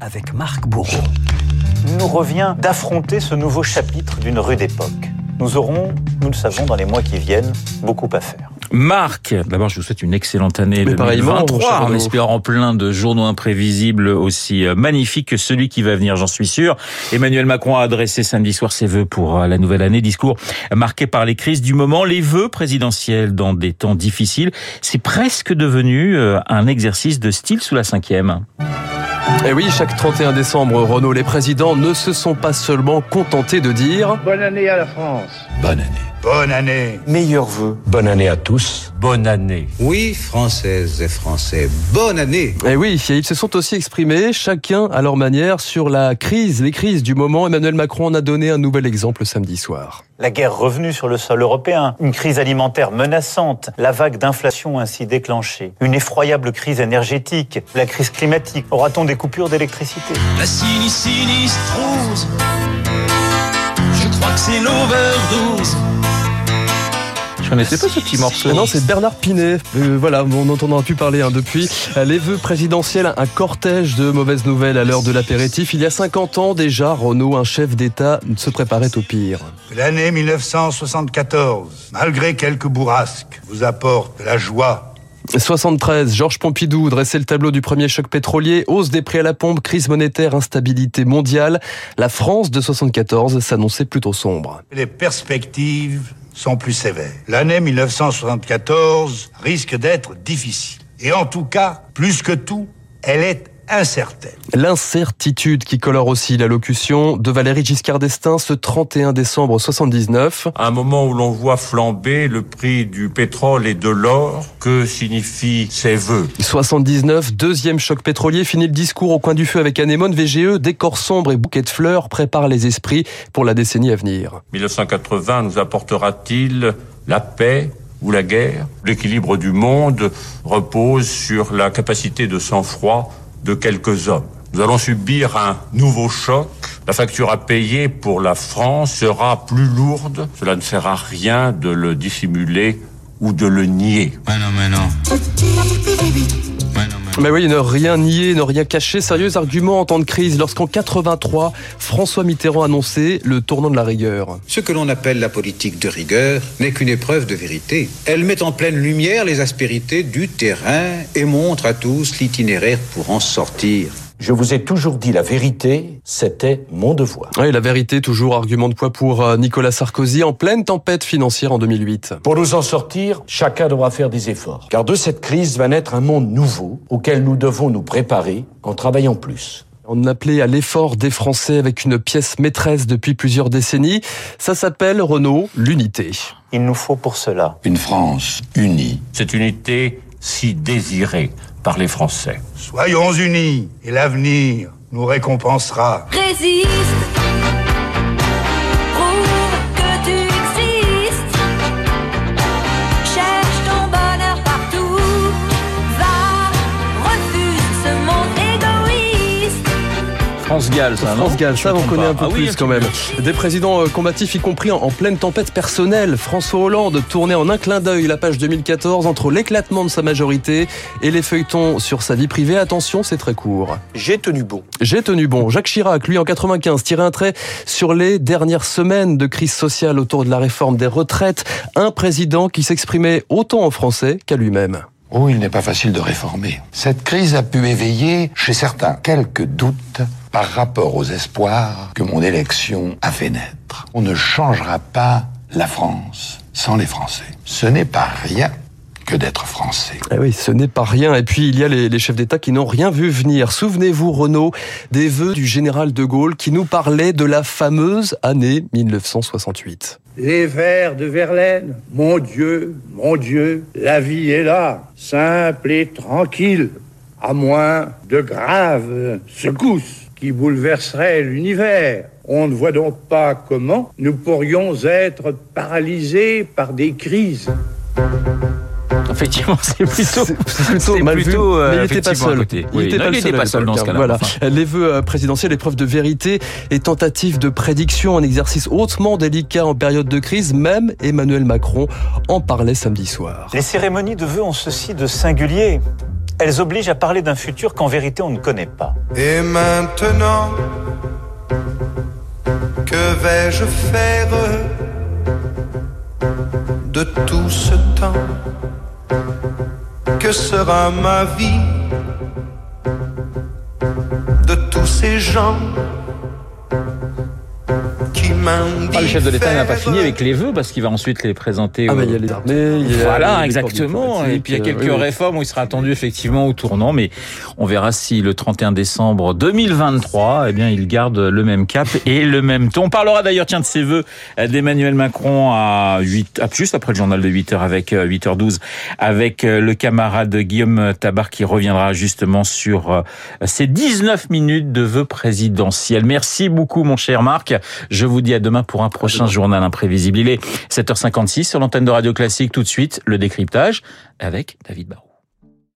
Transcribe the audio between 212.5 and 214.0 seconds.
quand même. Des présidents euh,